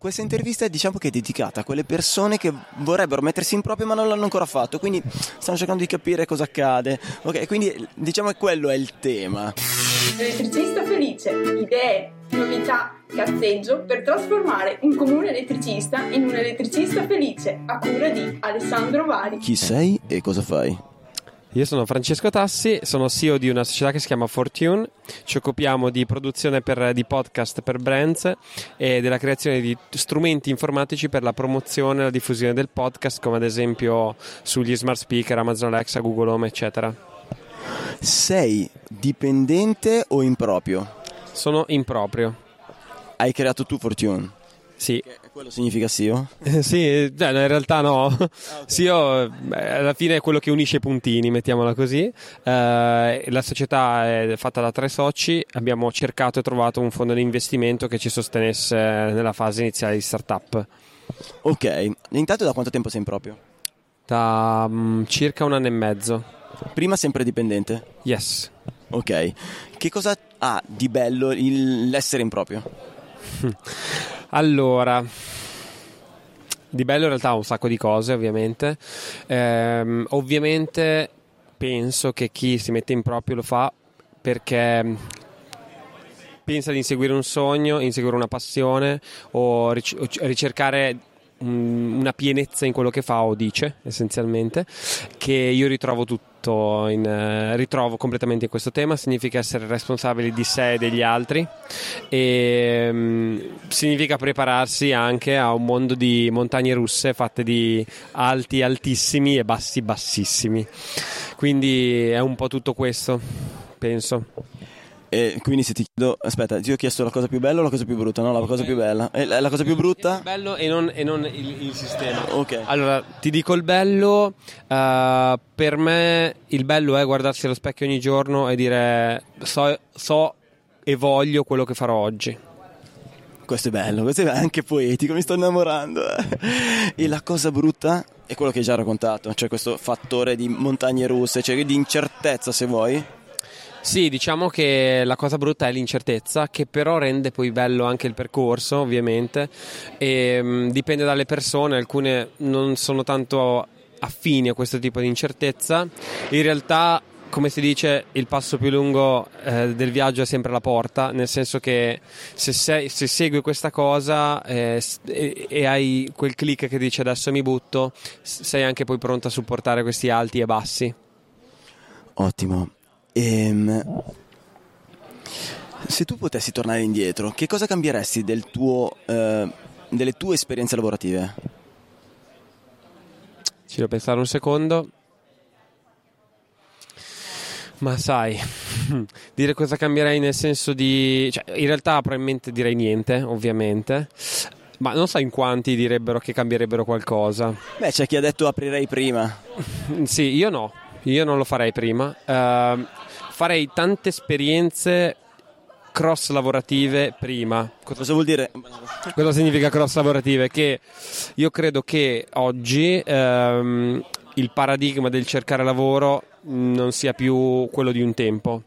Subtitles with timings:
[0.00, 3.94] Questa intervista diciamo che è dedicata a quelle persone che vorrebbero mettersi in proprio ma
[3.94, 5.02] non l'hanno ancora fatto, quindi
[5.38, 7.00] stanno cercando di capire cosa accade.
[7.22, 9.52] Ok, quindi diciamo che quello è il tema.
[10.16, 17.78] Elettricista felice, idee, novità, cazzeggio per trasformare un comune elettricista in un elettricista felice a
[17.78, 19.38] cura di Alessandro Vari.
[19.38, 20.78] Chi sei e cosa fai?
[21.52, 24.90] Io sono Francesco Tassi, sono CEO di una società che si chiama Fortune,
[25.24, 28.30] ci occupiamo di produzione per, di podcast per brands
[28.76, 33.36] e della creazione di strumenti informatici per la promozione e la diffusione del podcast, come
[33.36, 36.94] ad esempio sugli smart speaker, Amazon Alexa, Google Home, eccetera.
[37.98, 40.96] Sei dipendente o improprio?
[41.32, 42.36] Sono improprio.
[43.16, 44.37] Hai creato tu Fortune?
[44.78, 45.02] Sì.
[45.32, 46.28] Quello significa SEO?
[46.42, 48.06] Eh, sì, eh, in realtà no.
[48.06, 48.28] Ah, okay.
[48.66, 52.10] SEO beh, alla fine è quello che unisce i puntini, mettiamola così.
[52.42, 57.20] Eh, la società è fatta da tre soci, abbiamo cercato e trovato un fondo di
[57.20, 60.66] investimento che ci sostenesse nella fase iniziale di startup.
[61.42, 63.36] Ok, intanto da quanto tempo sei in proprio?
[64.06, 66.24] Da um, circa un anno e mezzo.
[66.72, 67.84] Prima sempre dipendente?
[68.02, 68.50] Yes.
[68.90, 69.32] Ok,
[69.76, 72.62] che cosa ha di bello il, l'essere in proprio?
[74.30, 75.02] Allora,
[76.68, 78.76] di bello in realtà un sacco di cose, ovviamente.
[79.26, 81.08] Ehm, ovviamente
[81.56, 83.72] penso che chi si mette in proprio lo fa
[84.20, 84.96] perché
[86.44, 89.00] pensa di inseguire un sogno, inseguire una passione
[89.32, 90.98] o ricercare
[91.38, 94.66] una pienezza in quello che fa o dice essenzialmente
[95.18, 98.96] che io ritrovo tutto in, eh, ritrovo completamente in questo tema.
[98.96, 101.46] Significa essere responsabili di sé e degli altri.
[102.08, 109.36] E um, significa prepararsi anche a un mondo di montagne russe fatte di alti altissimi
[109.36, 110.66] e bassi bassissimi.
[111.36, 113.20] Quindi è un po' tutto questo
[113.78, 114.24] penso
[115.10, 117.70] e quindi se ti chiedo, aspetta, ti ho chiesto la cosa più bella o la
[117.70, 118.20] cosa più brutta?
[118.22, 119.10] No, la cosa più bella.
[119.10, 120.16] E la cosa più brutta?
[120.16, 122.34] Il bello e non, e non il, il, sistema.
[122.34, 122.60] Ok.
[122.64, 124.34] Allora, ti dico il bello.
[124.66, 130.34] Uh, per me il bello è guardarsi allo specchio ogni giorno e dire so, so
[130.84, 132.36] e voglio quello che farò oggi.
[133.46, 136.02] Questo è bello, questo è anche poetico, mi sto innamorando.
[136.94, 141.06] e la cosa brutta è quello che hai già raccontato, cioè questo fattore di montagne
[141.06, 143.02] russe, cioè di incertezza se vuoi.
[143.80, 148.14] Sì, diciamo che la cosa brutta è l'incertezza, che però rende poi bello anche il
[148.14, 149.48] percorso, ovviamente,
[149.96, 153.66] e mh, dipende dalle persone, alcune non sono tanto
[154.00, 155.88] affini a questo tipo di incertezza.
[156.30, 160.60] In realtà come si dice, il passo più lungo eh, del viaggio è sempre la
[160.60, 162.00] porta, nel senso che
[162.34, 167.30] se, sei, se segui questa cosa eh, e, e, hai quel click che dice adesso
[167.30, 170.94] mi butto, sei anche poi pronto a supportare questi alti e bassi.
[172.14, 172.77] Ottimo.
[173.18, 174.02] Ehm,
[175.88, 179.50] se tu potessi tornare indietro, che cosa cambieresti del tuo, eh,
[179.88, 181.34] delle tue esperienze lavorative?
[183.66, 184.90] Ci devo pensare un secondo.
[187.78, 188.38] Ma sai,
[189.34, 191.28] dire cosa cambierei nel senso di...
[191.32, 194.08] Cioè, in realtà probabilmente direi niente, ovviamente.
[194.78, 197.52] Ma non so in quanti direbbero che cambierebbero qualcosa.
[197.78, 199.42] Beh, c'è chi ha detto aprirei prima.
[200.04, 200.72] sì, io no.
[201.02, 202.14] Io non lo farei prima.
[202.24, 202.86] Uh,
[203.38, 205.14] farei tante esperienze
[205.92, 207.70] cross lavorative prima.
[207.84, 208.50] Cosa vuol dire?
[209.14, 210.48] Cosa significa cross lavorative?
[210.48, 210.80] Che
[211.36, 214.04] io credo che oggi um,
[214.34, 218.60] il paradigma del cercare lavoro non sia più quello di un tempo.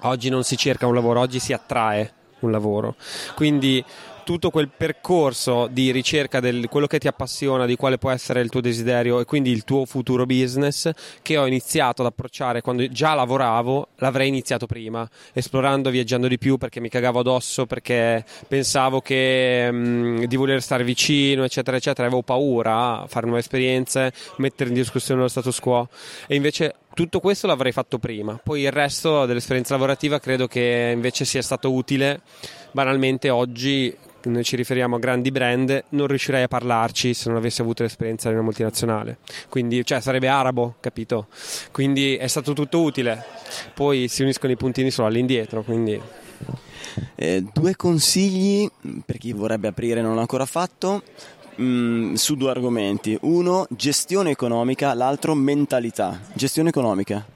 [0.00, 2.96] Oggi non si cerca un lavoro, oggi si attrae un lavoro.
[3.36, 3.84] Quindi
[4.24, 8.48] tutto quel percorso di ricerca di quello che ti appassiona, di quale può essere il
[8.48, 10.90] tuo desiderio e quindi il tuo futuro business
[11.22, 16.56] che ho iniziato ad approcciare quando già lavoravo, l'avrei iniziato prima, esplorando, viaggiando di più
[16.56, 22.06] perché mi cagavo addosso, perché pensavo che, mh, mm, di voler stare vicino, eccetera, eccetera,
[22.06, 25.88] avevo paura a fare nuove esperienze, mettere in discussione lo status quo
[26.26, 28.40] e invece tutto questo l'avrei fatto prima.
[28.42, 32.22] Poi il resto dell'esperienza lavorativa credo che invece sia stato utile.
[32.70, 33.94] Banalmente oggi
[34.28, 38.28] noi ci riferiamo a grandi brand, non riuscirei a parlarci se non avessi avuto l'esperienza
[38.28, 39.18] di una multinazionale.
[39.48, 41.26] Quindi, cioè, sarebbe arabo, capito?
[41.72, 43.24] Quindi è stato tutto utile.
[43.74, 46.00] Poi si uniscono i puntini solo all'indietro, quindi
[47.16, 48.68] Eh, due consigli
[49.04, 51.02] per chi vorrebbe aprire e non l'ha ancora fatto
[51.60, 53.16] mm, su due argomenti.
[53.22, 56.20] Uno, gestione economica, l'altro, mentalità.
[56.34, 57.26] Gestione economica.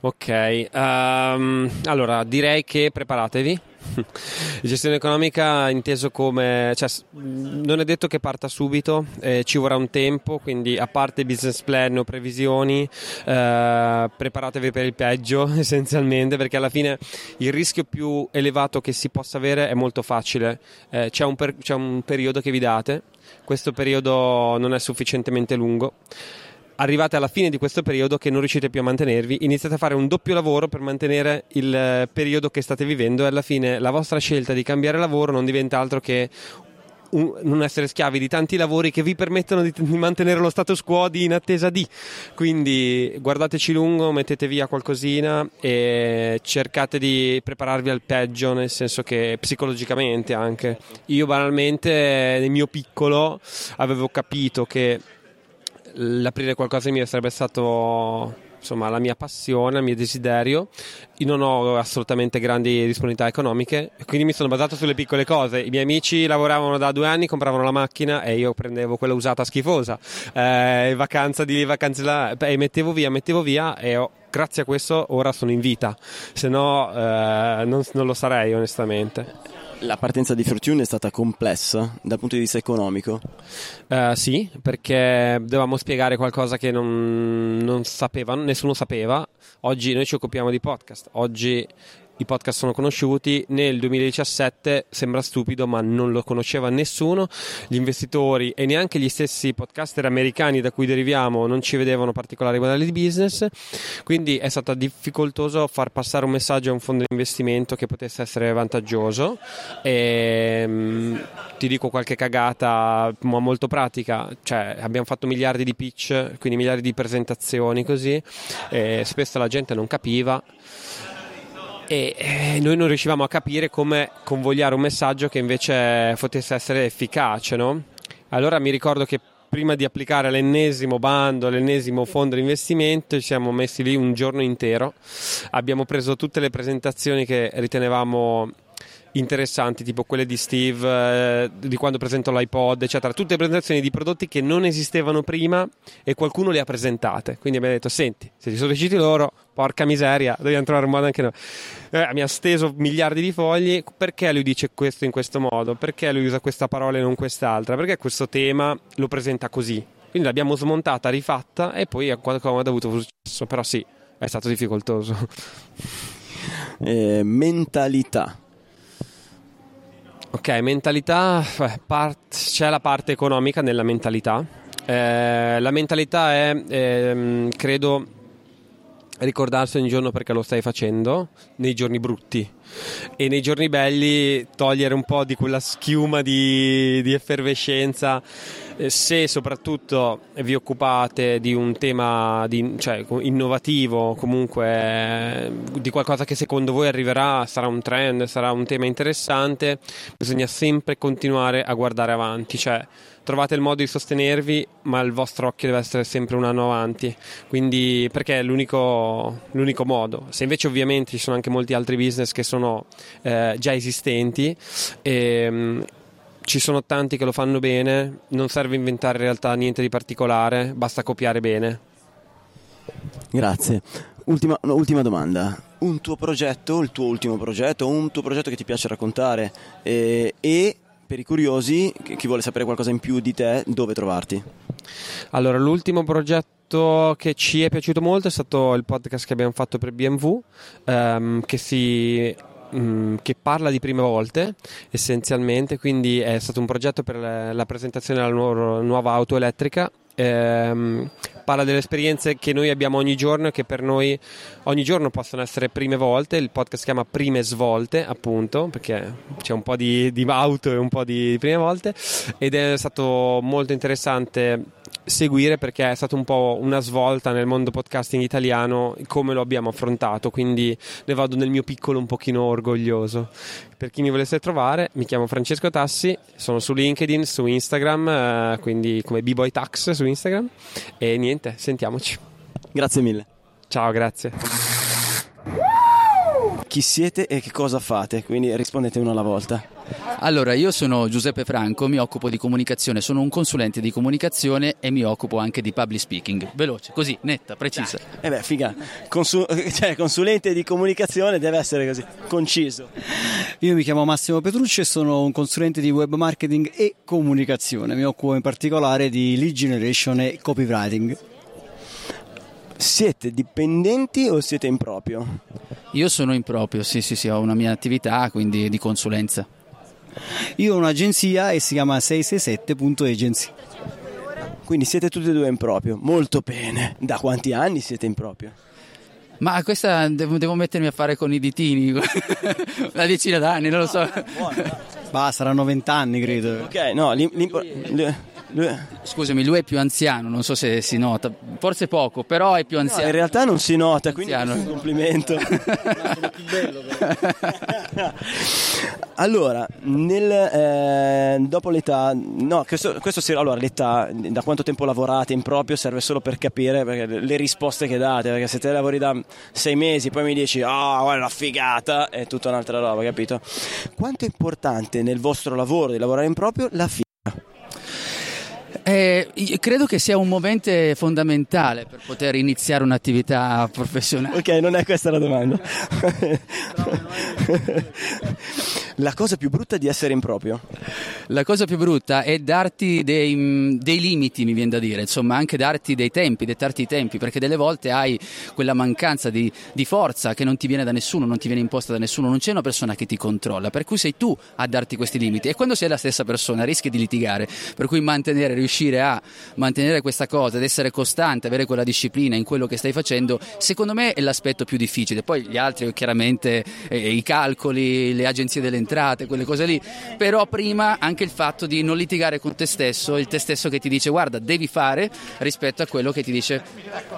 [0.00, 3.60] Ok, um, allora direi che preparatevi.
[4.62, 9.90] Gestione economica inteso come, cioè, non è detto che parta subito, eh, ci vorrà un
[9.90, 12.88] tempo, quindi a parte business plan o previsioni,
[13.24, 16.98] eh, preparatevi per il peggio essenzialmente, perché alla fine
[17.38, 20.60] il rischio più elevato che si possa avere è molto facile.
[20.90, 23.02] Eh, c'è, un per, c'è un periodo che vi date,
[23.44, 25.94] questo periodo non è sufficientemente lungo
[26.80, 29.94] arrivate alla fine di questo periodo che non riuscite più a mantenervi, iniziate a fare
[29.94, 33.90] un doppio lavoro per mantenere il eh, periodo che state vivendo e alla fine la
[33.90, 36.28] vostra scelta di cambiare lavoro non diventa altro che
[37.10, 40.82] un, non essere schiavi di tanti lavori che vi permettono di, di, mantenere lo status
[40.82, 41.86] quo di in attesa di.
[42.34, 49.38] Quindi guardateci lungo, mettete via qualcosina e cercate di prepararvi al peggio, nel senso che
[49.40, 50.78] psicologicamente anche.
[51.06, 53.40] Io banalmente nel mio piccolo
[53.76, 55.00] avevo capito che
[55.94, 60.68] l'aprire qualcosa mio sarebbe stato insomma la mia passione, il mio desiderio.
[61.18, 65.60] Io non ho assolutamente grandi disponibilità economiche, quindi mi sono basato sulle piccole cose.
[65.60, 69.44] I miei amici lavoravano da due anni, compravano la macchina e io prendevo quella usata
[69.44, 69.98] schifosa.
[70.32, 75.06] Eh, vacanza di vacanze là, e mettevo via, mettevo via e ho, grazie a questo
[75.10, 75.96] ora sono in vita,
[76.32, 79.66] se no eh, non, non lo sarei onestamente.
[79.82, 83.20] La partenza di Fortune è stata complessa dal punto di vista economico?
[83.86, 89.24] Uh, sì, perché dovevamo spiegare qualcosa che non, non sapevano, nessuno sapeva.
[89.60, 91.10] Oggi noi ci occupiamo di podcast.
[91.12, 91.64] Oggi
[92.18, 97.28] i podcast sono conosciuti, nel 2017 sembra stupido ma non lo conosceva nessuno,
[97.68, 102.58] gli investitori e neanche gli stessi podcaster americani da cui deriviamo non ci vedevano particolari
[102.58, 103.46] modelli di business,
[104.04, 108.22] quindi è stato difficoltoso far passare un messaggio a un fondo di investimento che potesse
[108.22, 109.38] essere vantaggioso.
[109.82, 111.26] E ehm,
[111.58, 116.82] ti dico qualche cagata ma molto pratica, cioè abbiamo fatto miliardi di pitch, quindi miliardi
[116.82, 118.20] di presentazioni così
[119.02, 120.42] spesso la gente non capiva
[121.88, 126.84] e eh, noi non riuscivamo a capire come convogliare un messaggio che invece potesse essere
[126.84, 127.56] efficace.
[127.56, 127.82] No?
[128.28, 129.18] Allora mi ricordo che
[129.48, 134.42] prima di applicare l'ennesimo bando, l'ennesimo fondo di investimento, ci siamo messi lì un giorno
[134.42, 134.92] intero,
[135.50, 138.50] abbiamo preso tutte le presentazioni che ritenevamo
[139.12, 143.12] interessanti, tipo quelle di Steve, eh, di quando presentò l'iPod, eccetera.
[143.12, 145.68] Tutte presentazioni di prodotti che non esistevano prima
[146.04, 147.38] e qualcuno le ha presentate.
[147.38, 151.06] Quindi abbiamo detto: Senti, se ti sono piaciuti loro, porca miseria, dobbiamo trovare un modo
[151.06, 151.32] anche noi.
[151.90, 153.82] Eh, mi ha steso miliardi di fogli.
[153.96, 155.74] Perché lui dice questo in questo modo?
[155.74, 157.76] Perché lui usa questa parola e non quest'altra?
[157.76, 159.84] Perché questo tema lo presenta così?
[160.10, 163.46] Quindi l'abbiamo smontata, rifatta e poi a qualcosa ha avuto successo.
[163.46, 163.84] Però sì,
[164.18, 165.16] è stato difficoltoso.
[166.80, 168.38] Eh, mentalità
[170.30, 171.42] Ok, mentalità,
[171.86, 174.44] part, c'è la parte economica nella mentalità.
[174.84, 178.06] Eh, la mentalità è, eh, credo,
[179.18, 182.48] ricordarsi ogni giorno perché lo stai facendo nei giorni brutti.
[183.16, 188.22] E nei giorni belli togliere un po' di quella schiuma di, di effervescenza
[188.80, 196.24] eh, se soprattutto vi occupate di un tema di, cioè, innovativo, comunque eh, di qualcosa
[196.24, 199.80] che secondo voi arriverà, sarà un trend, sarà un tema interessante,
[200.16, 202.86] bisogna sempre continuare a guardare avanti, cioè
[203.28, 207.14] trovate il modo di sostenervi, ma il vostro occhio deve essere sempre un anno avanti,
[207.48, 210.28] quindi perché è l'unico, l'unico modo.
[210.30, 212.86] Se invece ovviamente ci sono anche molti altri business che sono
[213.20, 214.56] eh, già esistenti
[215.02, 215.84] e,
[216.40, 220.72] ci sono tanti che lo fanno bene, non serve inventare in realtà niente di particolare,
[220.74, 221.80] basta copiare bene.
[223.30, 223.82] Grazie.
[224.24, 225.54] Ultima, no, ultima domanda.
[225.80, 229.52] Un tuo progetto, il tuo ultimo progetto, un tuo progetto che ti piace raccontare
[229.82, 230.76] eh, e
[231.08, 234.42] per i curiosi, chi vuole sapere qualcosa in più di te, dove trovarti?
[235.30, 239.78] Allora, l'ultimo progetto che ci è piaciuto molto è stato il podcast che abbiamo fatto
[239.78, 240.38] per BMW,
[240.84, 242.36] ehm, che si
[242.74, 244.54] Mm, che parla di prime volte
[244.90, 249.90] essenzialmente, quindi è stato un progetto per la presentazione della nuova auto elettrica.
[250.14, 251.08] Ehm,
[251.44, 254.18] parla delle esperienze che noi abbiamo ogni giorno e che per noi
[254.64, 256.36] ogni giorno possono essere prime volte.
[256.36, 260.76] Il podcast si chiama Prime Svolte, appunto, perché c'è un po' di, di auto e
[260.76, 261.94] un po' di, di prime volte.
[262.36, 264.62] Ed è stato molto interessante
[265.08, 269.68] seguire perché è stata un po' una svolta nel mondo podcasting italiano come lo abbiamo
[269.70, 273.28] affrontato, quindi ne vado nel mio piccolo un pochino orgoglioso.
[273.76, 278.58] Per chi mi volesse trovare, mi chiamo Francesco Tassi, sono su LinkedIn, su Instagram, eh,
[278.60, 280.48] quindi come B-Boy Tax su Instagram
[280.98, 282.18] e niente, sentiamoci.
[282.72, 283.26] Grazie mille.
[283.68, 284.67] Ciao, grazie.
[286.78, 289.60] Chi siete e che cosa fate, quindi rispondete uno alla volta.
[290.20, 294.92] Allora, io sono Giuseppe Franco, mi occupo di comunicazione, sono un consulente di comunicazione e
[294.92, 296.52] mi occupo anche di public speaking.
[296.54, 297.98] Veloce, così, netta, precisa.
[298.20, 298.72] Eh beh, figa,
[299.08, 299.44] Consu-
[299.74, 302.90] cioè, consulente di comunicazione deve essere così, conciso.
[303.58, 308.04] Io mi chiamo Massimo Petrucci e sono un consulente di web marketing e comunicazione, mi
[308.04, 311.37] occupo in particolare di lead generation e copywriting.
[312.80, 315.40] Siete dipendenti o siete in proprio?
[315.92, 319.44] Io sono in proprio, sì, sì, sì, ho una mia attività, quindi di consulenza.
[320.56, 323.48] Io ho un'agenzia e si chiama 667.agency.
[324.64, 326.94] Quindi siete tutti e due in proprio, molto bene.
[327.00, 328.52] Da quanti anni siete in proprio?
[329.38, 331.90] Ma questa devo, devo mettermi a fare con i ditini,
[332.94, 334.08] una decina d'anni, non lo so.
[335.10, 336.62] Bah, saranno vent'anni credo.
[336.64, 337.62] Ok, no, l'im- l'impo-
[338.50, 342.64] lui- Scusami, lui è più anziano, non so se si nota, forse poco, però è
[342.64, 343.06] più No, anziano.
[343.06, 345.36] in realtà non si nota, quindi è un complimento.
[349.16, 355.32] allora, nel, eh, dopo l'età, no, questo, questo sì, allora l'età, da quanto tempo lavorate
[355.32, 358.98] in proprio serve solo per capire perché le risposte che date, perché se te lavori
[358.98, 359.16] da
[359.52, 363.40] sei mesi poi mi dici, ah, guarda la figata, è tutta un'altra roba, capito?
[363.96, 367.06] Quanto è importante nel vostro lavoro di lavorare in proprio la figa?
[368.82, 369.28] Eh,
[369.60, 374.36] credo che sia un movente fondamentale per poter iniziare un'attività professionale.
[374.38, 375.60] Ok, non è questa la domanda.
[378.96, 380.60] la cosa più brutta di essere in proprio?
[381.28, 385.36] La cosa più brutta è darti dei, mh, dei limiti, mi viene da dire, insomma,
[385.36, 388.18] anche darti dei tempi, dettarti i tempi, perché delle volte hai
[388.54, 391.92] quella mancanza di, di forza che non ti viene da nessuno, non ti viene imposta
[391.92, 394.96] da nessuno, non c'è una persona che ti controlla, per cui sei tu a darti
[394.96, 397.46] questi limiti e quando sei la stessa persona rischi di litigare,
[397.76, 399.20] per cui mantenere, riuscire a
[399.56, 403.94] mantenere questa cosa, ad essere costante, avere quella disciplina in quello che stai facendo, secondo
[403.94, 405.22] me è l'aspetto più difficile.
[405.22, 409.80] Poi gli altri, chiaramente, eh, i calcoli, le agenzie delle entrate, quelle cose lì,
[410.16, 413.78] però prima anche il fatto di non litigare con te stesso, il te stesso che
[413.78, 416.62] ti dice guarda, devi fare rispetto a quello che ti dice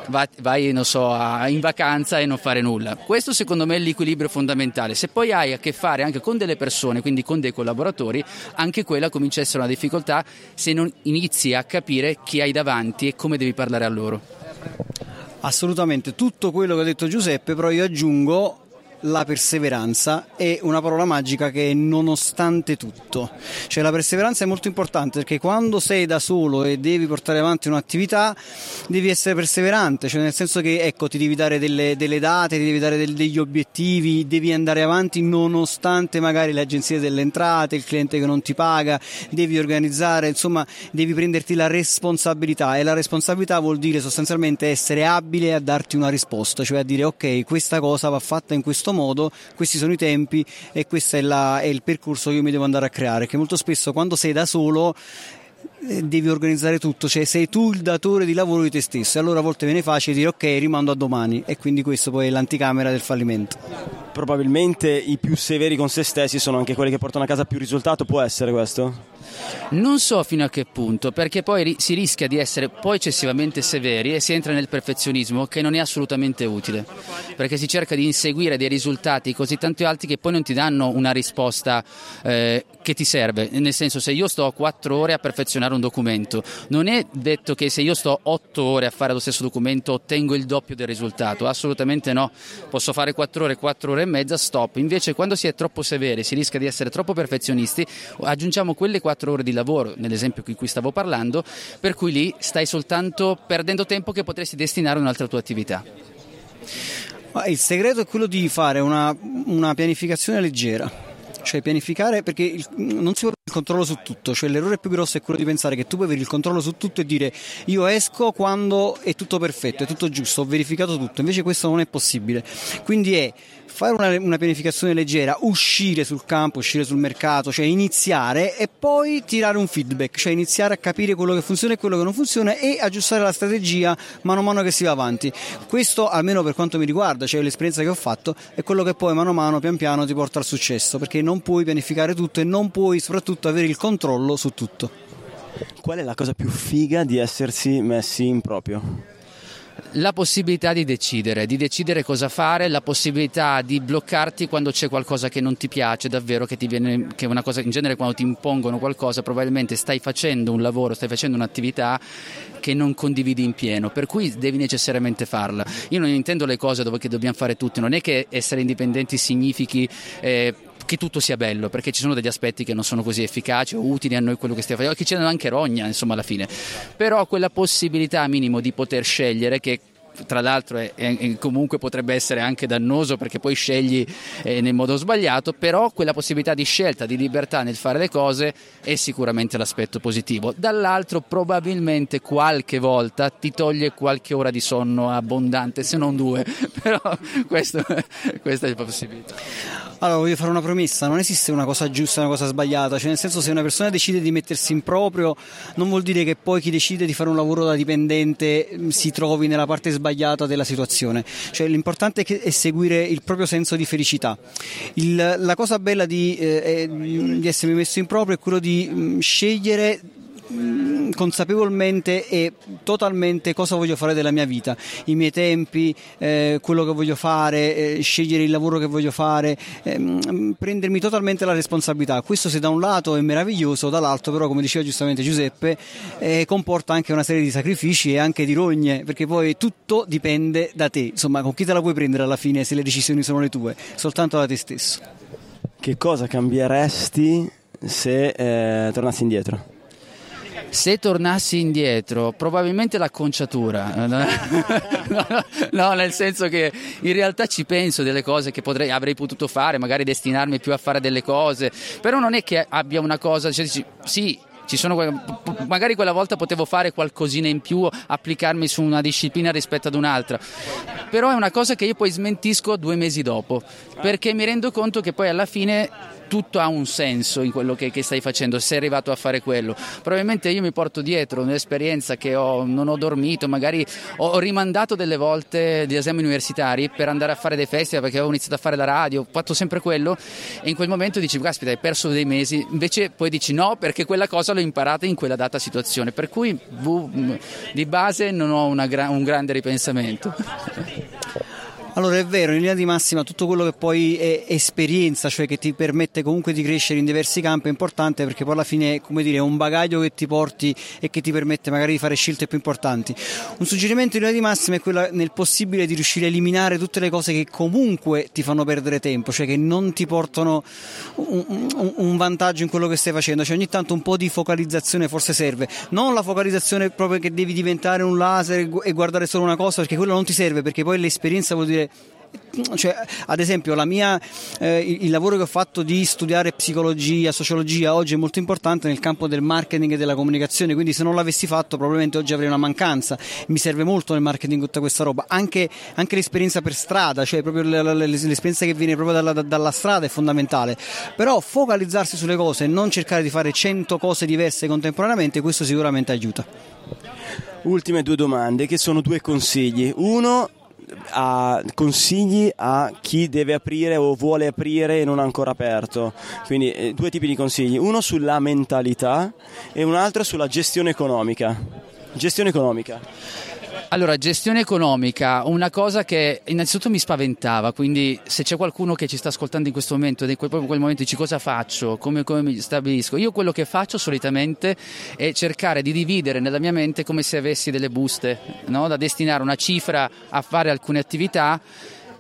[0.08, 2.96] vai, vai, non so, a- in vacanza e non fare nulla.
[2.96, 4.94] Questo secondo me è l'equilibrio fondamentale.
[4.94, 8.22] Se poi hai a che fare anche con delle persone, quindi con dei collaboratori,
[8.54, 13.08] anche quella comincia a essere una difficoltà se non inizi a capire chi hai davanti
[13.08, 14.20] e come devi parlare a loro.
[15.40, 18.69] Assolutamente, tutto quello che ha detto Giuseppe, però io aggiungo
[19.02, 23.30] la perseveranza è una parola magica che è nonostante tutto.
[23.66, 27.68] Cioè la perseveranza è molto importante perché quando sei da solo e devi portare avanti
[27.68, 28.36] un'attività
[28.88, 32.64] devi essere perseverante, cioè nel senso che ecco ti devi dare delle, delle date, ti
[32.64, 37.84] devi dare del- degli obiettivi, devi andare avanti nonostante magari le agenzie delle entrate, il
[37.84, 43.58] cliente che non ti paga, devi organizzare, insomma devi prenderti la responsabilità e la responsabilità
[43.60, 48.08] vuol dire sostanzialmente essere abile a darti una risposta, cioè a dire ok questa cosa
[48.08, 51.82] va fatta in questo modo, questi sono i tempi e questo è, la- è il
[51.82, 54.94] percorso che io mi devo andare a creare, che molto spesso quando sei da solo
[55.80, 59.38] devi organizzare tutto, cioè sei tu il datore di lavoro di te stesso e allora
[59.38, 62.90] a volte viene facile dire ok rimando a domani e quindi questo poi è l'anticamera
[62.90, 63.56] del fallimento.
[64.12, 67.58] Probabilmente i più severi con se stessi sono anche quelli che portano a casa più
[67.58, 69.08] risultato, può essere questo?
[69.70, 73.62] Non so fino a che punto, perché poi ri- si rischia di essere poi eccessivamente
[73.62, 76.84] severi e si entra nel perfezionismo che non è assolutamente utile,
[77.36, 80.88] perché si cerca di inseguire dei risultati così tanto alti che poi non ti danno
[80.88, 81.84] una risposta
[82.22, 83.48] eh, che ti serve.
[83.52, 87.70] Nel senso, se io sto quattro ore a perfezionare un documento, non è detto che
[87.70, 91.46] se io sto otto ore a fare lo stesso documento ottengo il doppio del risultato,
[91.46, 92.30] assolutamente no.
[92.68, 94.76] Posso fare quattro ore, quattro ore e mezza, stop.
[94.76, 97.86] Invece quando si è troppo severi, si rischia di essere troppo perfezionisti,
[98.20, 101.44] aggiungiamo quelle quattro ore di lavoro, nell'esempio di cui stavo parlando,
[101.78, 105.84] per cui lì stai soltanto perdendo tempo che potresti destinare a un'altra tua attività.
[107.46, 111.09] Il segreto è quello di fare una, una pianificazione leggera.
[111.42, 114.90] Cioè pianificare perché il- non si può avere il controllo su tutto, cioè l'errore più
[114.90, 117.32] grosso è quello di pensare che tu puoi avere il controllo su tutto e dire
[117.66, 121.80] io esco quando è tutto perfetto, è tutto giusto, ho verificato tutto, invece questo non
[121.80, 122.44] è possibile.
[122.84, 123.32] Quindi è
[123.80, 129.22] fare una, una pianificazione leggera, uscire sul campo, uscire sul mercato, cioè iniziare e poi
[129.24, 132.54] tirare un feedback, cioè iniziare a capire quello che funziona e quello che non funziona
[132.58, 135.32] e aggiustare la strategia mano a mano che si va avanti.
[135.66, 139.14] Questo, almeno per quanto mi riguarda, cioè l'esperienza che ho fatto, è quello che poi
[139.14, 142.44] mano a mano, pian piano, ti porta al successo, perché non puoi pianificare tutto e
[142.44, 144.90] non puoi soprattutto avere il controllo su tutto.
[145.80, 149.18] Qual è la cosa più figa di essersi messi in proprio?
[149.92, 155.28] La possibilità di decidere, di decidere cosa fare, la possibilità di bloccarti quando c'è qualcosa
[155.28, 158.22] che non ti piace davvero, che ti viene, che una cosa, in genere quando ti
[158.22, 161.98] impongono qualcosa probabilmente stai facendo un lavoro, stai facendo un'attività
[162.60, 165.64] che non condividi in pieno, per cui devi necessariamente farla.
[165.88, 169.16] Io non intendo le cose dove che dobbiamo fare tutti, non è che essere indipendenti
[169.16, 169.88] significhi...
[170.20, 170.54] Eh,
[170.90, 173.80] che tutto sia bello, perché ci sono degli aspetti che non sono così efficaci o
[173.80, 176.48] utili a noi quello che stiamo facendo, che danno anche rogna, insomma, alla fine.
[176.96, 179.78] Però quella possibilità minimo di poter scegliere che
[180.26, 184.04] tra l'altro è, è, comunque potrebbe essere anche dannoso perché poi scegli
[184.42, 188.52] eh, nel modo sbagliato, però quella possibilità di scelta, di libertà nel fare le cose
[188.82, 190.52] è sicuramente l'aspetto positivo.
[190.56, 196.44] Dall'altro probabilmente qualche volta ti toglie qualche ora di sonno abbondante, se non due,
[196.82, 197.00] però
[197.46, 197.80] questo,
[198.42, 199.89] questa è la possibilità.
[200.02, 203.08] Allora, voglio fare una promessa, non esiste una cosa giusta e una cosa sbagliata, cioè
[203.08, 205.36] nel senso se una persona decide di mettersi in proprio
[205.74, 209.10] non vuol dire che poi chi decide di fare un lavoro da dipendente mm, si
[209.10, 214.38] trovi nella parte sbagliata della situazione, cioè l'importante è, seguire il proprio senso di felicità.
[214.94, 219.00] Il, la cosa bella di, eh, di essermi messo in proprio è quello di mh,
[219.00, 220.00] mm, scegliere
[220.52, 222.52] Mm, consapevolmente e
[222.82, 227.76] totalmente cosa voglio fare della mia vita, i miei tempi, eh, quello che voglio fare,
[227.76, 232.20] eh, scegliere il lavoro che voglio fare, eh, prendermi totalmente la responsabilità.
[232.22, 235.76] Questo se da un lato è meraviglioso, dall'altro però come diceva giustamente Giuseppe
[236.18, 240.72] eh, comporta anche una serie di sacrifici e anche di rogne, perché poi tutto dipende
[240.74, 243.38] da te, insomma con chi te la puoi prendere alla fine se le decisioni sono
[243.38, 245.00] le tue, soltanto da te stesso.
[245.78, 247.50] Che cosa cambieresti
[247.84, 249.69] se eh, tornassi indietro?
[250.70, 254.06] Se tornassi indietro, probabilmente l'acconciatura.
[255.72, 259.78] no, nel senso che in realtà ci penso delle cose che potrei, avrei potuto fare,
[259.78, 263.66] magari destinarmi più a fare delle cose, però non è che abbia una cosa, cioè,
[263.66, 264.38] sì,
[264.76, 264.94] sono,
[265.66, 270.38] magari quella volta potevo fare qualcosina in più, applicarmi su una disciplina rispetto ad un'altra,
[271.10, 273.62] però è una cosa che io poi smentisco due mesi dopo,
[274.00, 277.90] perché mi rendo conto che poi alla fine tutto ha un senso in quello che,
[277.90, 279.74] che, stai facendo, sei arrivato a fare quello.
[280.00, 283.84] Probabilmente io mi porto dietro un'esperienza che ho, non ho dormito, magari
[284.18, 288.32] ho rimandato delle volte gli esami universitari per andare a fare dei festival perché avevo
[288.32, 290.16] iniziato a fare la radio, ho fatto sempre quello
[290.62, 294.04] e in quel momento dici caspita hai perso dei mesi, invece poi dici no perché
[294.04, 296.56] quella cosa l'ho imparata in quella data situazione, per cui
[297.72, 301.09] di base non ho gra- un grande ripensamento.
[301.94, 305.56] Allora è vero, in linea di massima tutto quello che poi è esperienza, cioè che
[305.56, 309.24] ti permette comunque di crescere in diversi campi è importante perché poi alla fine come
[309.24, 312.46] dire, è un bagaglio che ti porti e che ti permette magari di fare scelte
[312.46, 313.12] più importanti.
[313.58, 317.00] Un suggerimento in linea di massima è quello nel possibile di riuscire a eliminare tutte
[317.00, 320.62] le cose che comunque ti fanno perdere tempo, cioè che non ti portano
[321.16, 324.28] un, un, un vantaggio in quello che stai facendo, cioè ogni tanto un po' di
[324.28, 329.42] focalizzazione forse serve, non la focalizzazione proprio che devi diventare un laser e guardare solo
[329.42, 331.90] una cosa perché quello non ti serve perché poi l'esperienza vuol dire dire
[332.74, 332.94] cioè,
[333.26, 334.20] ad esempio mia,
[334.58, 338.98] eh, il lavoro che ho fatto di studiare psicologia, sociologia oggi è molto importante nel
[338.98, 342.56] campo del marketing e della comunicazione, quindi se non l'avessi fatto probabilmente oggi avrei una
[342.56, 347.42] mancanza, mi serve molto nel marketing tutta questa roba, anche, anche l'esperienza per strada, cioè
[347.42, 350.76] proprio l'esperienza che viene proprio dalla, dalla strada è fondamentale,
[351.16, 356.12] però focalizzarsi sulle cose e non cercare di fare 100 cose diverse contemporaneamente, questo sicuramente
[356.12, 356.44] aiuta.
[357.62, 359.92] Ultime due domande che sono due consigli.
[359.94, 360.48] Uno,
[361.10, 366.12] a consigli a chi deve aprire o vuole aprire e non ha ancora aperto.
[366.46, 369.32] Quindi eh, due tipi di consigli, uno sulla mentalità
[369.72, 371.56] e un altro sulla gestione economica.
[372.12, 373.00] Gestione economica.
[373.92, 379.16] Allora, gestione economica, una cosa che innanzitutto mi spaventava, quindi se c'è qualcuno che ci
[379.16, 382.40] sta ascoltando in questo momento, in quel, in quel momento dici cosa faccio, come, come,
[382.40, 384.76] mi stabilisco, io quello che faccio solitamente
[385.16, 388.86] è cercare di dividere nella mia mente come se avessi delle buste, no?
[388.86, 391.60] da destinare una cifra a fare alcune attività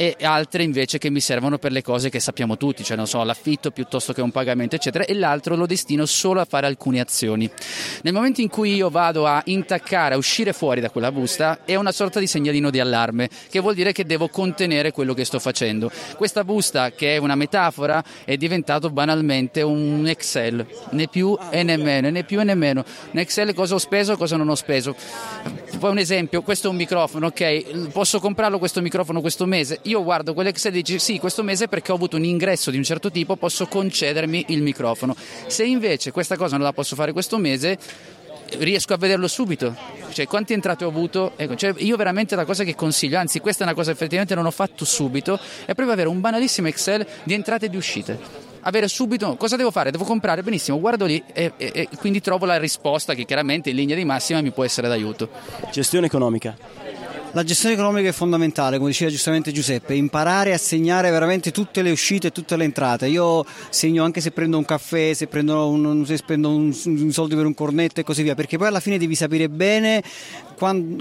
[0.00, 3.22] e altre invece che mi servono per le cose che sappiamo tutti, cioè non so,
[3.22, 7.50] l'affitto piuttosto che un pagamento, eccetera, e l'altro lo destino solo a fare alcune azioni.
[8.00, 11.74] Nel momento in cui io vado a intaccare, a uscire fuori da quella busta, è
[11.74, 15.38] una sorta di segnalino di allarme, che vuol dire che devo contenere quello che sto
[15.38, 15.90] facendo.
[16.16, 21.76] Questa busta, che è una metafora, è diventato banalmente un Excel, né più e né
[21.76, 22.86] meno, né più e né meno.
[23.10, 24.96] Un Excel cosa ho speso, cosa non ho speso.
[25.78, 29.78] Poi un esempio, questo è un microfono, ok, posso comprarlo questo microfono questo mese?
[29.90, 32.84] Io guardo quell'Excel e dico sì, questo mese perché ho avuto un ingresso di un
[32.84, 35.16] certo tipo posso concedermi il microfono.
[35.46, 37.76] Se invece questa cosa non la posso fare questo mese,
[38.58, 39.74] riesco a vederlo subito.
[40.12, 41.32] Cioè, quante entrate ho avuto?
[41.36, 44.34] Ecco, cioè, io veramente la cosa che consiglio, anzi questa è una cosa che effettivamente
[44.34, 48.48] non ho fatto subito, è proprio avere un banalissimo Excel di entrate e di uscite.
[48.62, 49.90] Avere subito cosa devo fare?
[49.90, 53.76] Devo comprare, benissimo, guardo lì e, e, e quindi trovo la risposta che chiaramente in
[53.76, 55.30] linea di massima mi può essere d'aiuto.
[55.72, 56.54] Gestione economica.
[57.32, 61.92] La gestione economica è fondamentale, come diceva giustamente Giuseppe, imparare a segnare veramente tutte le
[61.92, 63.06] uscite e tutte le entrate.
[63.06, 67.36] Io segno anche se prendo un caffè, se prendo, un, se prendo un, un soldi
[67.36, 70.02] per un cornetto e così via, perché poi alla fine devi sapere bene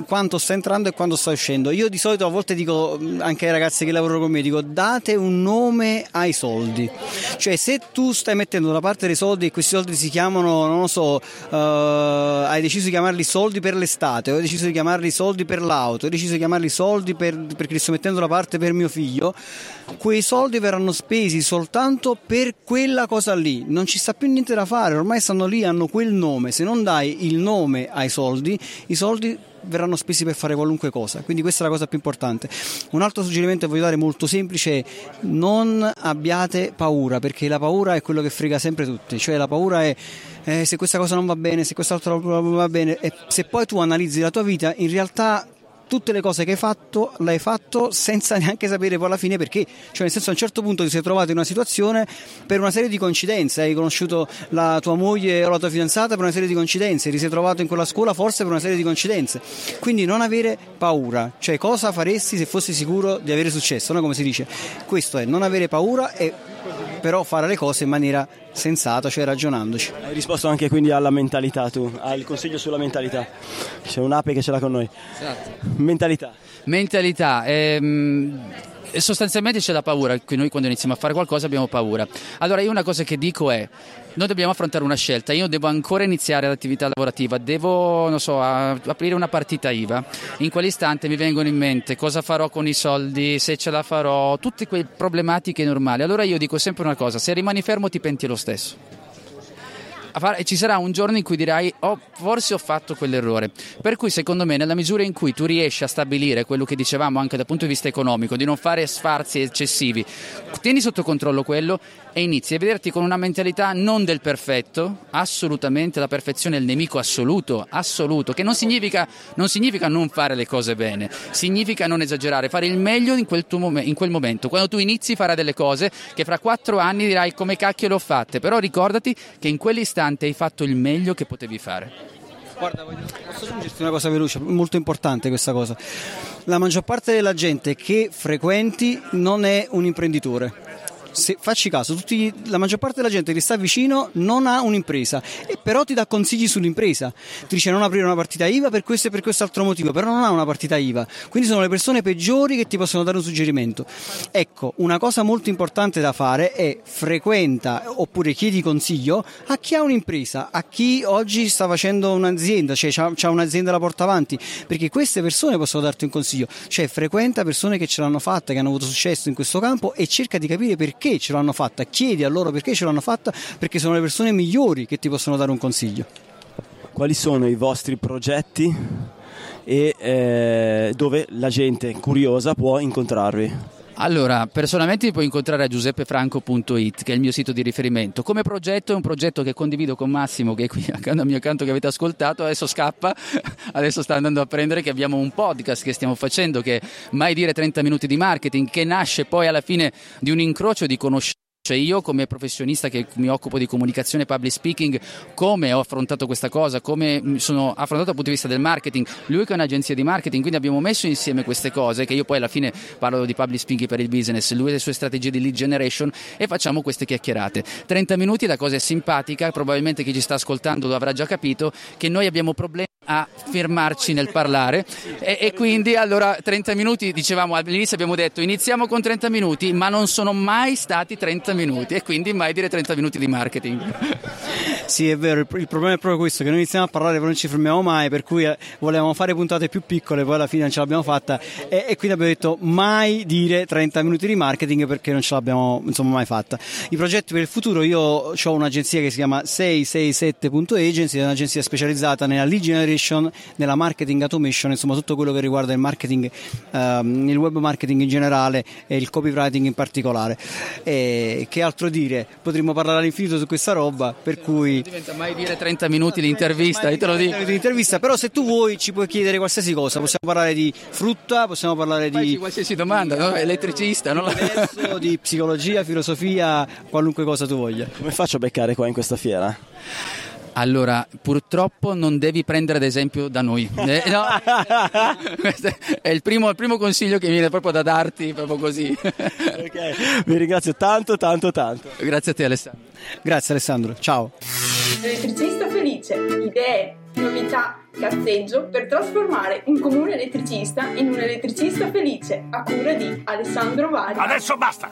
[0.06, 1.72] quanto sta entrando e quando sta uscendo.
[1.72, 5.16] Io di solito a volte dico anche ai ragazzi che lavorano con me, dico date
[5.16, 6.90] un nome ai soldi.
[7.38, 10.80] Cioè se tu stai mettendo da parte dei soldi e questi soldi si chiamano, non
[10.80, 15.12] lo so, uh, hai deciso di chiamarli soldi per l'estate, o hai deciso di chiamarli
[15.12, 18.74] soldi per l'auto, deciso di chiamarli soldi per, perché li sto mettendo da parte per
[18.74, 19.34] mio figlio,
[19.98, 24.66] quei soldi verranno spesi soltanto per quella cosa lì, non ci sta più niente da
[24.66, 28.96] fare, ormai stanno lì, hanno quel nome, se non dai il nome ai soldi, i
[28.96, 32.50] soldi verranno spesi per fare qualunque cosa, quindi questa è la cosa più importante.
[32.92, 34.84] Un altro suggerimento che voglio dare molto semplice è
[35.22, 39.84] non abbiate paura, perché la paura è quello che frega sempre tutti, cioè la paura
[39.84, 39.96] è
[40.44, 43.66] eh, se questa cosa non va bene, se quest'altro non va bene, e se poi
[43.66, 45.46] tu analizzi la tua vita, in realtà
[45.90, 49.66] tutte le cose che hai fatto l'hai fatto senza neanche sapere poi alla fine perché.
[49.66, 52.08] Cioè, nel senso, a un certo punto ti sei trovato in una situazione
[52.46, 53.64] per una serie di coincidenze.
[53.64, 57.18] Hai conosciuto la tua moglie o la tua fidanzata per una serie di coincidenze, ti
[57.18, 59.42] sei trovato in quella scuola forse per una serie di coincidenze.
[59.80, 64.02] Quindi non avere paura, cioè cosa faresti se fossi sicuro di avere successo, no?
[64.02, 64.48] come si dice.
[64.86, 66.34] Questo è non avere paura e
[67.00, 69.92] però fare le cose in maniera sensata, cioè ragionandoci.
[70.04, 73.26] Hai risposto anche quindi alla mentalità tu, al consiglio sulla mentalità.
[73.84, 74.90] C'è un'ape che ce l'ha con noi.
[75.20, 75.68] Esatto.
[75.78, 76.34] Mentalità.
[76.66, 77.46] Mentalità.
[77.46, 78.40] Ehm
[78.98, 82.08] sostanzialmente c'è la paura, noi quando iniziamo a fare qualcosa abbiamo paura.
[82.40, 83.68] Allora io una cosa che dico è,
[84.14, 89.28] noi dobbiamo affrontare una scelta, io devo ancora iniziare l'attività lavorativa, devo, so, aprire una
[89.28, 90.04] partita IVA,
[90.38, 94.38] in quell'istante mi vengono in mente cosa farò con i soldi, se ce la farò,
[94.38, 96.04] tutte quelle problematiche normali.
[96.04, 98.99] Allora io dico sempre una cosa, se rimani fermo ti penti lo stesso
[100.38, 103.52] e ci sarà un giorno in cui dirai oh, forse ho fatto quell'errore.
[103.82, 107.20] Per cui secondo me nella misura in cui tu riesci a stabilire quello che dicevamo
[107.20, 110.04] anche dal punto di vista economico, di non fare sfarzi eccessivi,
[110.62, 111.80] tieni sotto controllo quello
[112.12, 116.66] e inizi a vederti con una mentalità non del perfetto, assolutamente la perfezione è il
[116.66, 122.02] nemico assoluto, assoluto, che non significa non, significa non fare le cose bene, significa non
[122.02, 124.50] esagerare, fare il meglio in quel, mom- in quel momento.
[124.50, 128.00] Quando tu inizi fare delle cose che fra quattro anni dirai come cacchio le ho
[128.00, 131.92] fatte, però ricordati che in quell'istante hai fatto il meglio che potevi fare.
[132.58, 135.78] Guarda, voglio, posso aggiungerti una cosa veloce, molto importante questa cosa.
[136.46, 140.69] La maggior parte della gente che frequenti non è un imprenditore
[141.12, 145.22] se facci caso, tutti, la maggior parte della gente che sta vicino non ha un'impresa,
[145.48, 147.12] e però ti dà consigli sull'impresa.
[147.12, 150.08] Ti dice non aprire una partita IVA per questo e per questo altro motivo, però
[150.08, 151.08] non ha una partita IVA.
[151.30, 153.86] Quindi sono le persone peggiori che ti possono dare un suggerimento.
[154.32, 159.82] Ecco, una cosa molto importante da fare è frequenta oppure chiedi consiglio a chi ha
[159.82, 165.22] un'impresa, a chi oggi sta facendo un'azienda, cioè ha un'azienda alla porta avanti, perché queste
[165.22, 166.48] persone possono darti un consiglio.
[166.68, 170.08] Cioè frequenta persone che ce l'hanno fatta, che hanno avuto successo in questo campo e
[170.08, 173.32] cerca di capire perché perché ce l'hanno fatta, chiedi a loro perché ce l'hanno fatta,
[173.58, 176.06] perché sono le persone migliori che ti possono dare un consiglio.
[176.92, 178.76] Quali sono i vostri progetti
[179.64, 183.79] e eh, dove la gente curiosa può incontrarvi?
[184.02, 188.24] Allora, personalmente mi puoi incontrare a giuseppefranco.it, che è il mio sito di riferimento.
[188.24, 191.40] Come progetto è un progetto che condivido con Massimo, che è qui accanto al mio
[191.40, 193.14] canto che avete ascoltato, adesso scappa,
[193.74, 196.82] adesso sta andando a prendere, che abbiamo un podcast che stiamo facendo, che è
[197.12, 200.96] Mai dire 30 minuti di marketing, che nasce poi alla fine di un incrocio di
[200.96, 201.39] conoscenze
[201.70, 205.00] cioè io come professionista che mi occupo di comunicazione e public speaking,
[205.36, 209.46] come ho affrontato questa cosa, come sono affrontato dal punto di vista del marketing, lui
[209.46, 212.48] che è un'agenzia di marketing, quindi abbiamo messo insieme queste cose, che io poi alla
[212.48, 215.54] fine parlo di public speaking per il business, lui e le sue strategie di lead
[215.54, 217.64] generation e facciamo queste chiacchierate.
[217.86, 221.72] 30 minuti, la cosa è simpatica, probabilmente chi ci sta ascoltando lo avrà già capito,
[221.98, 224.86] che noi abbiamo problemi a fermarci nel parlare
[225.20, 229.90] e, e, quindi allora 30 minuti dicevamo all'inizio abbiamo detto iniziamo con 30 minuti ma
[229.90, 231.59] non sono mai stati 30 minuti
[231.90, 233.82] e quindi mai dire 30 minuti di marketing
[234.86, 237.36] sì è vero il, problema è proprio questo che noi iniziamo a parlare però non
[237.36, 240.72] ci fermiamo mai per cui eh, volevamo fare puntate più piccole poi alla fine non
[240.72, 245.12] ce l'abbiamo fatta e, e quindi abbiamo detto mai dire 30 minuti di marketing perché
[245.12, 246.58] non ce l'abbiamo insomma mai fatta
[246.90, 252.26] i progetti per il futuro io ho un'agenzia che si chiama 667.agency è un'agenzia specializzata
[252.26, 256.30] nella lead generation nella marketing automation, insomma tutto quello che riguarda il marketing,
[256.72, 260.38] ehm, il web marketing in generale e il copywriting in particolare.
[260.84, 262.26] E che altro dire?
[262.42, 264.76] Potremmo parlare all'infinito su questa roba, per cui...
[264.76, 267.44] Non diventa mai dire 30 minuti di intervista, io te lo dico.
[267.44, 271.48] Di intervista, però se tu vuoi ci puoi chiedere qualsiasi cosa, possiamo parlare di frutta,
[271.48, 272.38] possiamo parlare di...
[272.38, 273.36] qualsiasi domanda, no?
[273.36, 274.32] elettricista, no?
[275.00, 277.88] di psicologia, filosofia, qualunque cosa tu voglia.
[277.98, 279.58] Come faccio a beccare qua in questa fiera?
[280.60, 283.68] Allora, purtroppo non devi prendere ad esempio da noi.
[283.90, 284.24] Eh, no.
[285.40, 285.70] Questo
[286.02, 288.96] è il primo, il primo consiglio che mi viene proprio da darti, proprio così.
[289.02, 291.90] Ok, Vi ringrazio tanto, tanto, tanto.
[291.98, 292.82] Grazie a te Alessandro.
[293.24, 294.32] Grazie Alessandro, ciao.
[295.02, 302.62] Elettricista felice, idee, novità, cazzeggio per trasformare un comune elettricista in un elettricista felice a
[302.64, 304.20] cura di Alessandro Vari.
[304.20, 304.92] Adesso basta!